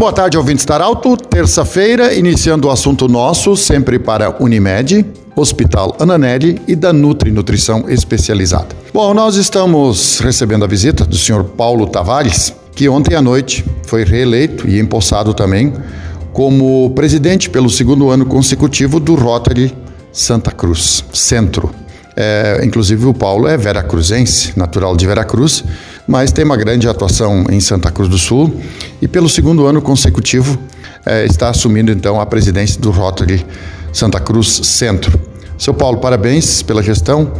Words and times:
Boa 0.00 0.14
tarde, 0.14 0.38
ouvinte 0.38 0.60
Estar 0.60 0.80
Alto. 0.80 1.14
Terça-feira, 1.14 2.14
iniciando 2.14 2.68
o 2.68 2.70
assunto 2.70 3.06
nosso, 3.06 3.54
sempre 3.54 3.98
para 3.98 4.34
Unimed, 4.42 5.04
Hospital 5.36 5.94
Ananelli 6.00 6.58
e 6.66 6.74
da 6.74 6.90
Nutri 6.90 7.30
Nutrição 7.30 7.84
Especializada. 7.86 8.68
Bom, 8.94 9.12
nós 9.12 9.36
estamos 9.36 10.18
recebendo 10.20 10.64
a 10.64 10.66
visita 10.66 11.04
do 11.04 11.18
senhor 11.18 11.44
Paulo 11.44 11.86
Tavares, 11.86 12.50
que 12.74 12.88
ontem 12.88 13.14
à 13.14 13.20
noite 13.20 13.62
foi 13.86 14.02
reeleito 14.02 14.66
e 14.66 14.80
empossado 14.80 15.34
também 15.34 15.74
como 16.32 16.88
presidente 16.94 17.50
pelo 17.50 17.68
segundo 17.68 18.08
ano 18.08 18.24
consecutivo 18.24 18.98
do 18.98 19.14
Rotary 19.14 19.76
Santa 20.10 20.50
Cruz 20.50 21.04
Centro. 21.12 21.70
É, 22.16 22.62
inclusive 22.64 23.04
o 23.04 23.12
Paulo 23.12 23.46
é 23.46 23.58
veracruzense, 23.58 24.58
natural 24.58 24.96
de 24.96 25.06
Veracruz, 25.06 25.62
mas 26.10 26.32
tem 26.32 26.44
uma 26.44 26.56
grande 26.56 26.88
atuação 26.88 27.44
em 27.48 27.60
Santa 27.60 27.88
Cruz 27.88 28.08
do 28.08 28.18
Sul 28.18 28.60
e 29.00 29.06
pelo 29.06 29.28
segundo 29.28 29.64
ano 29.64 29.80
consecutivo 29.80 30.58
é, 31.06 31.24
está 31.24 31.50
assumindo 31.50 31.92
então 31.92 32.20
a 32.20 32.26
presidência 32.26 32.80
do 32.80 32.90
Rotary 32.90 33.46
Santa 33.92 34.18
Cruz 34.18 34.60
Centro. 34.64 35.18
Seu 35.56 35.72
Paulo, 35.72 35.98
parabéns 35.98 36.62
pela 36.62 36.82
gestão. 36.82 37.30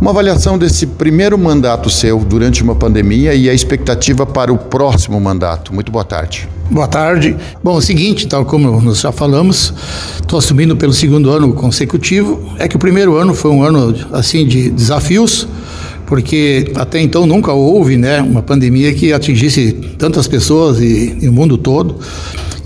Uma 0.00 0.12
avaliação 0.12 0.56
desse 0.56 0.86
primeiro 0.86 1.36
mandato 1.36 1.90
seu 1.90 2.20
durante 2.20 2.62
uma 2.62 2.74
pandemia 2.76 3.34
e 3.34 3.50
a 3.50 3.54
expectativa 3.54 4.24
para 4.24 4.52
o 4.52 4.58
próximo 4.58 5.20
mandato. 5.20 5.74
Muito 5.74 5.90
boa 5.90 6.04
tarde. 6.04 6.48
Boa 6.70 6.86
tarde. 6.86 7.36
Bom, 7.64 7.74
é 7.74 7.78
o 7.78 7.80
seguinte, 7.80 8.28
tal 8.28 8.44
como 8.44 8.80
nós 8.80 9.00
já 9.00 9.10
falamos, 9.10 9.74
estou 10.20 10.38
assumindo 10.38 10.76
pelo 10.76 10.92
segundo 10.92 11.30
ano 11.30 11.52
consecutivo. 11.52 12.54
É 12.58 12.68
que 12.68 12.76
o 12.76 12.78
primeiro 12.78 13.16
ano 13.16 13.34
foi 13.34 13.50
um 13.50 13.64
ano 13.64 13.92
assim 14.12 14.46
de 14.46 14.70
desafios, 14.70 15.48
porque 16.10 16.72
até 16.74 17.00
então 17.00 17.24
nunca 17.24 17.52
houve, 17.52 17.96
né, 17.96 18.20
uma 18.20 18.42
pandemia 18.42 18.92
que 18.92 19.12
atingisse 19.12 19.72
tantas 19.96 20.26
pessoas 20.26 20.80
e, 20.80 21.16
e 21.22 21.28
o 21.28 21.32
mundo 21.32 21.56
todo. 21.56 21.98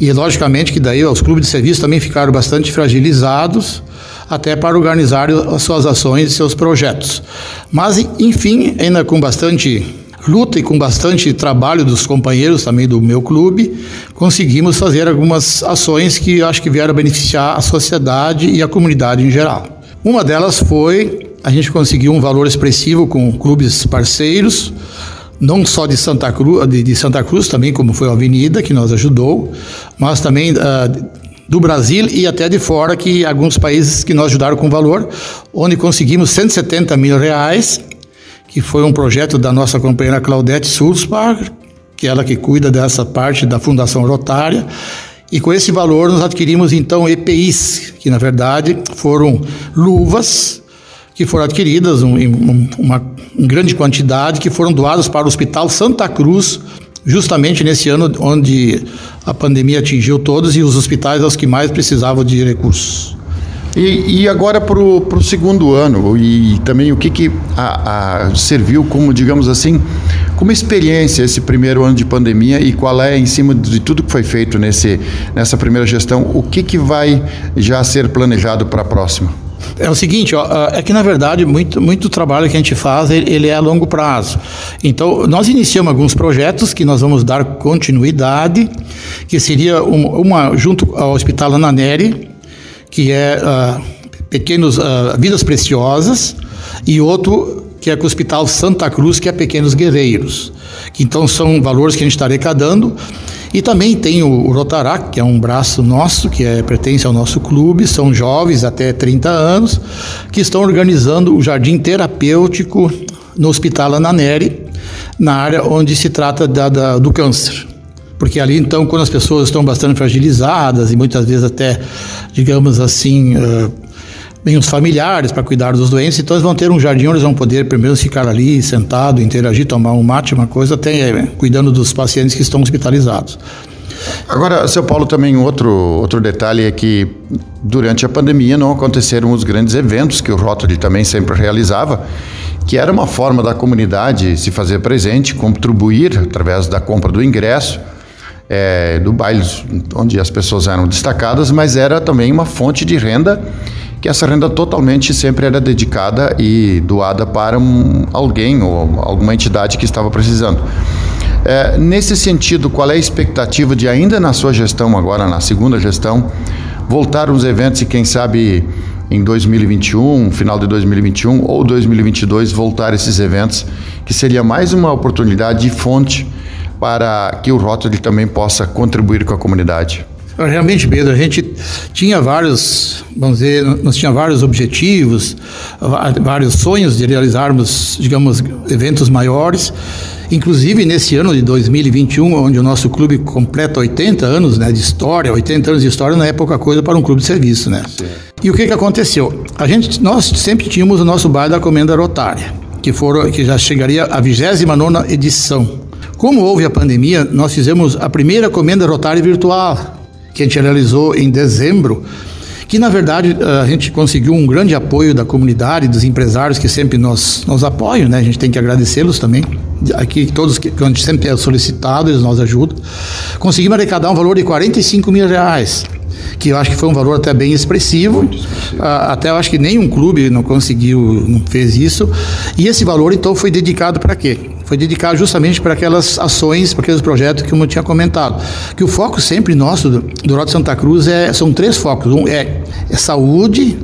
E 0.00 0.10
logicamente 0.12 0.72
que 0.72 0.80
daí 0.80 1.04
os 1.04 1.20
clubes 1.20 1.44
de 1.44 1.50
serviço 1.50 1.82
também 1.82 2.00
ficaram 2.00 2.32
bastante 2.32 2.72
fragilizados 2.72 3.82
até 4.30 4.56
para 4.56 4.78
organizar 4.78 5.30
as 5.30 5.62
suas 5.62 5.84
ações 5.84 6.30
e 6.30 6.34
seus 6.34 6.54
projetos. 6.54 7.22
Mas, 7.70 7.98
enfim, 8.18 8.76
ainda 8.78 9.04
com 9.04 9.20
bastante 9.20 9.94
luta 10.26 10.58
e 10.58 10.62
com 10.62 10.78
bastante 10.78 11.30
trabalho 11.34 11.84
dos 11.84 12.06
companheiros 12.06 12.64
também 12.64 12.88
do 12.88 12.98
meu 12.98 13.20
clube, 13.20 13.78
conseguimos 14.14 14.78
fazer 14.78 15.06
algumas 15.06 15.62
ações 15.62 16.16
que 16.16 16.40
acho 16.40 16.62
que 16.62 16.70
vieram 16.70 16.94
beneficiar 16.94 17.58
a 17.58 17.60
sociedade 17.60 18.48
e 18.48 18.62
a 18.62 18.66
comunidade 18.66 19.22
em 19.22 19.30
geral. 19.30 19.82
Uma 20.02 20.24
delas 20.24 20.60
foi 20.60 21.33
a 21.44 21.50
gente 21.50 21.70
conseguiu 21.70 22.14
um 22.14 22.22
valor 22.22 22.46
expressivo 22.46 23.06
com 23.06 23.30
clubes 23.30 23.84
parceiros, 23.84 24.72
não 25.38 25.64
só 25.66 25.86
de 25.86 25.94
Santa 25.94 26.32
Cruz, 26.32 26.66
de, 26.66 26.82
de 26.82 26.96
Santa 26.96 27.22
Cruz 27.22 27.48
também, 27.48 27.70
como 27.70 27.92
foi 27.92 28.08
a 28.08 28.12
Avenida 28.12 28.62
que 28.62 28.72
nos 28.72 28.90
ajudou, 28.94 29.52
mas 29.98 30.20
também 30.20 30.52
uh, 30.52 31.06
do 31.46 31.60
Brasil 31.60 32.06
e 32.10 32.26
até 32.26 32.48
de 32.48 32.58
fora, 32.58 32.96
que 32.96 33.26
alguns 33.26 33.58
países 33.58 34.02
que 34.02 34.14
nos 34.14 34.24
ajudaram 34.24 34.56
com 34.56 34.70
valor, 34.70 35.06
onde 35.52 35.76
conseguimos 35.76 36.30
170 36.30 36.96
mil 36.96 37.18
reais, 37.18 37.78
que 38.48 38.62
foi 38.62 38.82
um 38.82 38.92
projeto 38.92 39.36
da 39.36 39.52
nossa 39.52 39.78
companheira 39.78 40.22
Claudete 40.22 40.66
Sulzbach, 40.66 41.52
que 41.94 42.06
é 42.06 42.10
ela 42.10 42.24
que 42.24 42.36
cuida 42.36 42.70
dessa 42.70 43.04
parte 43.04 43.44
da 43.44 43.58
Fundação 43.58 44.06
Rotária, 44.06 44.66
e 45.30 45.40
com 45.40 45.52
esse 45.52 45.70
valor 45.70 46.08
nós 46.08 46.22
adquirimos 46.22 46.72
então 46.72 47.06
EPIs, 47.06 47.92
que 48.00 48.08
na 48.08 48.16
verdade 48.16 48.78
foram 48.96 49.42
luvas 49.76 50.63
que 51.14 51.24
foram 51.24 51.44
adquiridas 51.44 52.02
um, 52.02 52.16
um, 52.16 52.68
uma, 52.78 53.02
grande 53.38 53.74
quantidade 53.74 54.40
que 54.40 54.50
foram 54.50 54.72
doadas 54.72 55.08
para 55.08 55.24
o 55.24 55.28
Hospital 55.28 55.68
Santa 55.68 56.08
Cruz 56.08 56.60
justamente 57.06 57.62
nesse 57.62 57.88
ano 57.88 58.12
onde 58.18 58.82
a 59.24 59.32
pandemia 59.32 59.78
atingiu 59.78 60.18
todos 60.18 60.56
e 60.56 60.62
os 60.62 60.76
hospitais 60.76 61.22
os 61.22 61.36
que 61.36 61.46
mais 61.46 61.70
precisavam 61.70 62.24
de 62.24 62.42
recursos. 62.42 63.16
E, 63.76 64.20
e 64.20 64.28
agora 64.28 64.60
para 64.60 64.78
o 64.78 65.20
segundo 65.20 65.74
ano, 65.74 66.16
e 66.16 66.60
também 66.64 66.92
o 66.92 66.96
que, 66.96 67.10
que 67.10 67.30
a, 67.56 68.28
a 68.28 68.34
serviu 68.36 68.84
como, 68.84 69.12
digamos 69.12 69.48
assim, 69.48 69.82
como 70.36 70.52
experiência 70.52 71.24
esse 71.24 71.40
primeiro 71.40 71.82
ano 71.82 71.94
de 71.94 72.04
pandemia 72.04 72.60
e 72.60 72.72
qual 72.72 73.02
é, 73.02 73.18
em 73.18 73.26
cima 73.26 73.52
de 73.52 73.80
tudo 73.80 74.04
que 74.04 74.12
foi 74.12 74.22
feito 74.22 74.60
nesse, 74.60 75.00
nessa 75.34 75.56
primeira 75.56 75.86
gestão, 75.86 76.22
o 76.34 76.42
que, 76.42 76.62
que 76.62 76.78
vai 76.78 77.20
já 77.56 77.82
ser 77.82 78.08
planejado 78.10 78.66
para 78.66 78.82
a 78.82 78.84
próxima? 78.84 79.43
É 79.78 79.90
o 79.90 79.94
seguinte, 79.94 80.34
ó, 80.34 80.68
é 80.72 80.82
que 80.82 80.92
na 80.92 81.02
verdade 81.02 81.44
muito, 81.44 81.80
muito 81.80 82.08
trabalho 82.08 82.48
que 82.48 82.56
a 82.56 82.58
gente 82.58 82.74
faz 82.74 83.10
ele 83.10 83.48
é 83.48 83.54
a 83.54 83.60
longo 83.60 83.86
prazo. 83.86 84.38
Então 84.82 85.26
nós 85.26 85.48
iniciamos 85.48 85.90
alguns 85.90 86.14
projetos 86.14 86.72
que 86.72 86.84
nós 86.84 87.00
vamos 87.00 87.24
dar 87.24 87.44
continuidade, 87.44 88.68
que 89.28 89.40
seria 89.40 89.82
uma, 89.82 90.08
uma 90.10 90.56
junto 90.56 90.96
ao 90.96 91.12
Hospital 91.12 91.54
Ananeri, 91.54 92.30
que 92.90 93.10
é 93.10 93.40
uh, 93.42 93.82
pequenos 94.30 94.78
uh, 94.78 94.82
vidas 95.18 95.42
preciosas, 95.42 96.36
e 96.86 97.00
outro 97.00 97.63
que 97.84 97.90
é 97.90 97.96
com 97.96 98.04
o 98.04 98.06
Hospital 98.06 98.46
Santa 98.46 98.88
Cruz, 98.88 99.20
que 99.20 99.28
é 99.28 99.32
Pequenos 99.32 99.74
Guerreiros. 99.74 100.50
Então 100.98 101.28
são 101.28 101.60
valores 101.60 101.94
que 101.94 102.02
a 102.02 102.06
gente 102.06 102.16
está 102.16 102.24
arrecadando. 102.24 102.96
E 103.52 103.60
também 103.60 103.94
tem 103.94 104.22
o 104.22 104.50
Rotarac, 104.50 105.10
que 105.10 105.20
é 105.20 105.22
um 105.22 105.38
braço 105.38 105.82
nosso, 105.82 106.30
que 106.30 106.42
é, 106.44 106.62
pertence 106.62 107.06
ao 107.06 107.12
nosso 107.12 107.40
clube, 107.40 107.86
são 107.86 108.14
jovens 108.14 108.64
até 108.64 108.90
30 108.90 109.28
anos, 109.28 109.78
que 110.32 110.40
estão 110.40 110.62
organizando 110.62 111.36
o 111.36 111.42
jardim 111.42 111.76
terapêutico 111.76 112.90
no 113.36 113.50
Hospital 113.50 113.96
Ananeri, 113.96 114.62
na 115.18 115.34
área 115.34 115.62
onde 115.62 115.94
se 115.94 116.08
trata 116.08 116.48
da, 116.48 116.70
da, 116.70 116.96
do 116.96 117.12
câncer. 117.12 117.66
Porque 118.18 118.40
ali, 118.40 118.56
então, 118.56 118.86
quando 118.86 119.02
as 119.02 119.10
pessoas 119.10 119.48
estão 119.48 119.62
bastante 119.62 119.98
fragilizadas 119.98 120.90
e 120.90 120.96
muitas 120.96 121.26
vezes 121.26 121.44
até, 121.44 121.78
digamos 122.32 122.80
assim, 122.80 123.36
uh, 123.36 123.70
bem 124.44 124.58
os 124.58 124.68
familiares 124.68 125.32
para 125.32 125.42
cuidar 125.42 125.72
dos 125.72 125.88
doentes, 125.88 126.18
então 126.18 126.36
eles 126.36 126.42
vão 126.42 126.54
ter 126.54 126.70
um 126.70 126.78
jardim 126.78 127.06
onde 127.06 127.14
eles 127.14 127.22
vão 127.22 127.32
poder 127.32 127.66
primeiro 127.66 127.96
ficar 127.96 128.28
ali 128.28 128.62
sentado, 128.62 129.22
interagir, 129.22 129.66
tomar 129.66 129.92
um 129.92 130.02
mate, 130.02 130.34
uma 130.34 130.46
coisa, 130.46 130.74
até 130.74 131.10
é, 131.10 131.22
cuidando 131.38 131.72
dos 131.72 131.92
pacientes 131.92 132.34
que 132.34 132.42
estão 132.42 132.60
hospitalizados. 132.60 133.38
Agora, 134.28 134.68
seu 134.68 134.82
Paulo, 134.82 135.06
também 135.06 135.34
outro, 135.36 135.70
outro 135.70 136.20
detalhe 136.20 136.64
é 136.64 136.70
que 136.70 137.08
durante 137.62 138.04
a 138.04 138.08
pandemia 138.08 138.58
não 138.58 138.72
aconteceram 138.72 139.32
os 139.32 139.44
grandes 139.44 139.74
eventos 139.74 140.20
que 140.20 140.30
o 140.30 140.36
Rotary 140.36 140.76
também 140.76 141.04
sempre 141.04 141.34
realizava, 141.34 142.06
que 142.66 142.76
era 142.76 142.92
uma 142.92 143.06
forma 143.06 143.42
da 143.42 143.54
comunidade 143.54 144.36
se 144.36 144.50
fazer 144.50 144.80
presente, 144.80 145.34
contribuir 145.34 146.18
através 146.18 146.66
da 146.66 146.80
compra 146.80 147.10
do 147.10 147.22
ingresso, 147.22 147.80
é, 148.48 148.98
do 148.98 149.12
baile 149.12 149.42
onde 149.94 150.20
as 150.20 150.28
pessoas 150.28 150.66
eram 150.66 150.86
destacadas, 150.86 151.50
mas 151.50 151.76
era 151.76 151.98
também 151.98 152.30
uma 152.30 152.44
fonte 152.44 152.84
de 152.84 152.98
renda 152.98 153.40
que 154.04 154.08
essa 154.10 154.26
renda 154.26 154.50
totalmente 154.50 155.14
sempre 155.14 155.46
era 155.46 155.58
dedicada 155.58 156.36
e 156.38 156.78
doada 156.80 157.24
para 157.24 157.58
um, 157.58 158.04
alguém 158.12 158.62
ou 158.62 159.00
alguma 159.00 159.32
entidade 159.32 159.78
que 159.78 159.86
estava 159.86 160.10
precisando. 160.10 160.62
É, 161.42 161.78
nesse 161.78 162.14
sentido, 162.14 162.68
qual 162.68 162.90
é 162.90 162.92
a 162.92 162.98
expectativa 162.98 163.74
de 163.74 163.88
ainda 163.88 164.20
na 164.20 164.34
sua 164.34 164.52
gestão, 164.52 164.98
agora 164.98 165.26
na 165.26 165.40
segunda 165.40 165.80
gestão, 165.80 166.30
voltar 166.86 167.30
os 167.30 167.44
eventos 167.44 167.80
e 167.80 167.86
quem 167.86 168.04
sabe 168.04 168.68
em 169.10 169.24
2021, 169.24 170.30
final 170.32 170.58
de 170.58 170.66
2021 170.66 171.42
ou 171.42 171.64
2022 171.64 172.52
voltar 172.52 172.92
esses 172.92 173.18
eventos, 173.18 173.64
que 174.04 174.12
seria 174.12 174.44
mais 174.44 174.74
uma 174.74 174.92
oportunidade 174.92 175.66
e 175.66 175.70
fonte 175.70 176.30
para 176.78 177.40
que 177.42 177.50
o 177.50 177.56
Rotary 177.56 177.96
também 177.96 178.26
possa 178.26 178.66
contribuir 178.66 179.24
com 179.24 179.32
a 179.32 179.38
comunidade. 179.38 180.04
Realmente, 180.36 180.88
Pedro, 180.88 181.12
a 181.12 181.16
gente 181.16 181.44
tinha 181.92 182.20
vários, 182.20 183.04
vamos 183.16 183.38
dizer, 183.38 183.64
nós 183.82 183.96
tínhamos 183.96 184.20
vários 184.20 184.42
objetivos, 184.42 185.36
vários 186.20 186.54
sonhos 186.54 186.96
de 186.96 187.06
realizarmos, 187.06 187.96
digamos, 188.00 188.42
eventos 188.68 189.08
maiores. 189.08 189.72
Inclusive 190.30 190.84
nesse 190.84 191.14
ano 191.16 191.34
de 191.34 191.42
2021, 191.42 192.34
onde 192.34 192.58
o 192.58 192.62
nosso 192.62 192.88
clube 192.88 193.18
completa 193.18 193.78
80 193.78 194.26
anos 194.26 194.58
né, 194.58 194.72
de 194.72 194.80
história, 194.80 195.32
80 195.32 195.70
anos 195.70 195.82
de 195.82 195.88
história 195.88 196.16
não 196.16 196.24
é 196.24 196.32
pouca 196.32 196.58
coisa 196.58 196.82
para 196.82 196.96
um 196.96 197.02
clube 197.02 197.20
de 197.20 197.26
serviço, 197.26 197.70
né? 197.70 197.82
E 198.42 198.50
o 198.50 198.54
que, 198.54 198.66
que 198.66 198.72
aconteceu? 198.72 199.44
A 199.56 199.66
gente, 199.68 200.02
nós 200.02 200.24
sempre 200.24 200.68
tínhamos 200.68 201.00
o 201.00 201.04
nosso 201.04 201.28
baile 201.28 201.52
da 201.52 201.60
Comenda 201.60 201.94
Rotária, 201.94 202.52
que, 202.82 202.92
foram, 202.92 203.30
que 203.30 203.44
já 203.44 203.56
chegaria 203.56 204.04
à 204.04 204.20
29 204.20 205.12
edição. 205.12 205.78
Como 206.16 206.40
houve 206.40 206.64
a 206.64 206.70
pandemia, 206.70 207.22
nós 207.24 207.54
fizemos 207.54 207.96
a 207.96 208.08
primeira 208.08 208.50
Comenda 208.50 208.86
Rotária 208.86 209.22
virtual, 209.22 210.03
que 210.34 210.42
a 210.42 210.46
gente 210.46 210.60
realizou 210.60 211.14
em 211.14 211.30
dezembro, 211.30 212.02
que 212.66 212.78
na 212.78 212.88
verdade 212.88 213.36
a 213.62 213.66
gente 213.66 213.92
conseguiu 213.92 214.34
um 214.34 214.46
grande 214.46 214.74
apoio 214.74 215.14
da 215.14 215.24
comunidade, 215.24 215.86
dos 215.86 216.02
empresários 216.02 216.58
que 216.58 216.68
sempre 216.68 216.98
nos, 216.98 217.44
nos 217.46 217.62
apoiam, 217.62 218.08
né? 218.08 218.18
A 218.18 218.22
gente 218.22 218.38
tem 218.38 218.50
que 218.50 218.58
agradecê-los 218.58 219.18
também. 219.18 219.44
Aqui 219.94 220.26
todos 220.26 220.58
que 220.58 220.72
a 220.76 220.86
gente 220.86 221.04
sempre 221.04 221.28
é 221.28 221.36
solicitado, 221.36 222.10
eles 222.10 222.20
nos 222.20 222.40
ajudam. 222.40 222.76
Conseguimos 223.38 223.78
arrecadar 223.78 224.10
um 224.10 224.14
valor 224.14 224.34
de 224.34 224.42
45 224.42 225.12
mil 225.12 225.28
reais 225.28 225.84
que 226.38 226.48
eu 226.48 226.56
acho 226.56 226.70
que 226.70 226.76
foi 226.76 226.88
um 226.88 226.92
valor 226.92 227.16
até 227.16 227.32
bem 227.32 227.52
expressivo. 227.52 228.28
Ah, 228.78 229.12
até 229.12 229.30
eu 229.30 229.36
acho 229.36 229.50
que 229.50 229.58
nenhum 229.58 229.88
clube 229.88 230.30
não 230.30 230.42
conseguiu, 230.42 231.24
não 231.28 231.40
fez 231.48 231.76
isso. 231.76 232.10
E 232.58 232.66
esse 232.66 232.84
valor 232.84 233.12
então 233.12 233.34
foi 233.34 233.50
dedicado 233.50 234.00
para 234.00 234.14
quê? 234.16 234.38
Foi 234.64 234.76
dedicado 234.76 235.16
justamente 235.16 235.60
para 235.60 235.74
aquelas 235.74 236.18
ações, 236.18 236.72
para 236.72 236.82
aqueles 236.82 237.00
projetos 237.00 237.42
que 237.42 237.52
eu 237.52 237.66
tinha 237.66 237.82
comentado. 237.82 238.42
Que 238.76 238.82
o 238.82 238.88
foco 238.88 239.20
sempre 239.20 239.54
nosso 239.54 239.88
do, 239.88 240.00
do 240.24 240.34
Rota 240.34 240.50
Santa 240.50 240.74
Cruz 240.74 241.06
é, 241.06 241.32
são 241.32 241.52
três 241.52 241.76
focos. 241.76 242.12
Um 242.12 242.26
é, 242.26 242.62
é 242.90 242.96
saúde, 242.96 243.78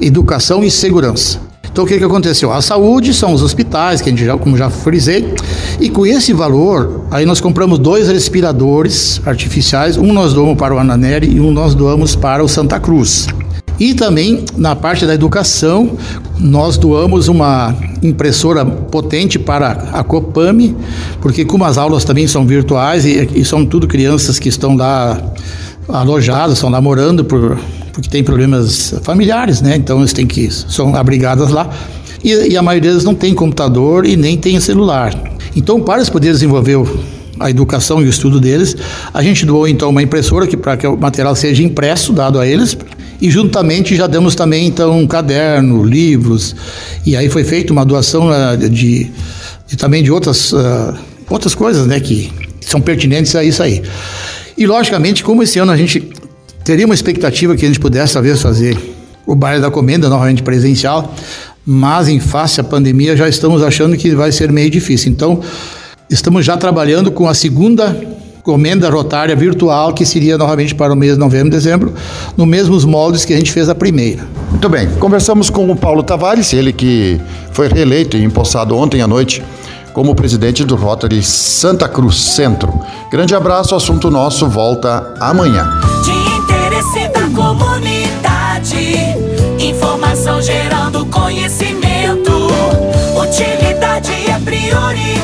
educação 0.00 0.62
e 0.62 0.70
segurança. 0.70 1.40
Então 1.76 1.84
o 1.84 1.86
que, 1.86 1.98
que 1.98 2.04
aconteceu? 2.04 2.50
A 2.52 2.62
saúde 2.62 3.12
são 3.12 3.34
os 3.34 3.42
hospitais, 3.42 4.00
que 4.00 4.08
a 4.08 4.12
gente 4.12 4.24
já, 4.24 4.36
como 4.38 4.56
já 4.56 4.70
frisei, 4.70 5.34
e 5.78 5.90
com 5.90 6.06
esse 6.06 6.32
valor, 6.32 7.04
aí 7.10 7.26
nós 7.26 7.38
compramos 7.38 7.78
dois 7.78 8.08
respiradores 8.08 9.20
artificiais, 9.26 9.98
um 9.98 10.10
nós 10.10 10.32
doamos 10.32 10.56
para 10.56 10.74
o 10.74 10.78
Ananeri 10.78 11.28
e 11.28 11.38
um 11.38 11.50
nós 11.50 11.74
doamos 11.74 12.16
para 12.16 12.42
o 12.42 12.48
Santa 12.48 12.80
Cruz. 12.80 13.26
E 13.78 13.94
também 13.94 14.44
na 14.56 14.74
parte 14.74 15.06
da 15.06 15.14
educação, 15.14 15.96
nós 16.38 16.76
doamos 16.76 17.28
uma 17.28 17.74
impressora 18.02 18.64
potente 18.64 19.38
para 19.38 19.88
a 19.92 20.02
Copame, 20.02 20.76
porque 21.20 21.44
como 21.44 21.64
as 21.64 21.76
aulas 21.78 22.04
também 22.04 22.26
são 22.26 22.46
virtuais 22.46 23.04
e, 23.04 23.28
e 23.34 23.44
são 23.44 23.64
tudo 23.64 23.86
crianças 23.86 24.38
que 24.38 24.48
estão 24.48 24.76
lá 24.76 25.20
alojadas, 25.88 26.54
estão 26.54 26.70
lá 26.70 26.80
morando 26.80 27.24
por, 27.24 27.58
porque 27.92 28.08
tem 28.08 28.24
problemas 28.24 28.94
familiares, 29.02 29.60
né? 29.60 29.76
Então 29.76 29.98
eles 29.98 30.12
têm 30.12 30.26
que 30.26 30.50
são 30.50 30.94
abrigadas 30.94 31.50
lá. 31.50 31.70
E, 32.24 32.52
e 32.52 32.56
a 32.56 32.62
maioria 32.62 32.90
deles 32.90 33.04
não 33.04 33.14
tem 33.14 33.34
computador 33.34 34.06
e 34.06 34.16
nem 34.16 34.36
tem 34.36 34.58
celular. 34.58 35.14
Então, 35.54 35.80
para 35.80 35.96
eles 35.96 36.10
poderem 36.10 36.34
desenvolver 36.34 36.76
a 37.38 37.50
educação 37.50 38.02
e 38.02 38.06
o 38.06 38.08
estudo 38.08 38.40
deles, 38.40 38.76
a 39.12 39.22
gente 39.22 39.44
doou 39.44 39.68
então 39.68 39.90
uma 39.90 40.02
impressora 40.02 40.46
que 40.46 40.56
para 40.56 40.76
que 40.76 40.86
o 40.86 40.96
material 40.96 41.34
seja 41.36 41.62
impresso, 41.62 42.12
dado 42.12 42.40
a 42.40 42.46
eles, 42.46 42.76
e 43.20 43.30
juntamente 43.30 43.96
já 43.96 44.06
damos 44.06 44.34
também 44.34 44.66
então 44.66 44.98
um 44.98 45.06
caderno, 45.06 45.84
livros, 45.84 46.54
e 47.04 47.16
aí 47.16 47.28
foi 47.28 47.44
feita 47.44 47.72
uma 47.72 47.84
doação 47.84 48.28
uh, 48.28 48.56
de, 48.56 49.10
de, 49.66 49.76
também 49.76 50.02
de 50.02 50.10
outras 50.10 50.52
uh, 50.52 50.94
outras 51.28 51.54
coisas, 51.54 51.86
né, 51.86 51.98
que 52.00 52.32
são 52.60 52.80
pertinentes 52.80 53.34
a 53.34 53.42
isso 53.42 53.62
aí. 53.62 53.82
E 54.56 54.66
logicamente, 54.66 55.22
como 55.22 55.42
esse 55.42 55.58
ano 55.58 55.72
a 55.72 55.76
gente 55.76 56.00
Teria 56.66 56.84
uma 56.84 56.96
expectativa 56.96 57.54
que 57.54 57.64
a 57.64 57.68
gente 57.68 57.78
pudesse, 57.78 58.14
talvez, 58.14 58.42
fazer 58.42 58.76
o 59.24 59.36
baile 59.36 59.62
da 59.62 59.70
comenda 59.70 60.08
novamente 60.08 60.42
presencial, 60.42 61.14
mas 61.64 62.08
em 62.08 62.18
face 62.18 62.60
à 62.60 62.64
pandemia 62.64 63.16
já 63.16 63.28
estamos 63.28 63.62
achando 63.62 63.96
que 63.96 64.12
vai 64.16 64.32
ser 64.32 64.50
meio 64.50 64.68
difícil. 64.68 65.12
Então, 65.12 65.40
estamos 66.10 66.44
já 66.44 66.56
trabalhando 66.56 67.12
com 67.12 67.28
a 67.28 67.34
segunda 67.34 67.96
comenda 68.46 68.88
rotária 68.88 69.36
virtual, 69.36 69.92
que 69.92 70.06
seria 70.06 70.38
novamente 70.38 70.74
para 70.74 70.92
o 70.92 70.96
mês 70.96 71.14
de 71.14 71.18
novembro 71.18 71.48
e 71.48 71.50
dezembro, 71.50 71.92
nos 72.34 72.46
mesmos 72.46 72.84
moldes 72.84 73.24
que 73.24 73.34
a 73.34 73.36
gente 73.36 73.52
fez 73.52 73.68
a 73.68 73.74
primeira. 73.74 74.26
Muito 74.50 74.68
bem, 74.68 74.88
conversamos 75.00 75.50
com 75.50 75.68
o 75.68 75.76
Paulo 75.76 76.02
Tavares, 76.02 76.54
ele 76.54 76.72
que 76.72 77.20
foi 77.50 77.68
reeleito 77.68 78.16
e 78.16 78.24
empossado 78.24 78.76
ontem 78.76 79.02
à 79.02 79.06
noite 79.06 79.42
como 79.92 80.14
presidente 80.14 80.64
do 80.64 80.76
Rotary 80.76 81.22
Santa 81.22 81.88
Cruz 81.88 82.16
Centro. 82.16 82.72
Grande 83.10 83.34
abraço, 83.34 83.74
assunto 83.74 84.10
nosso 84.10 84.48
volta 84.48 85.14
amanhã 85.20 85.68
comunidade. 87.36 88.96
Informação 89.58 90.40
gerando 90.40 91.04
conhecimento. 91.06 92.32
Utilidade 93.14 94.12
é 94.30 94.38
prioridade. 94.42 95.15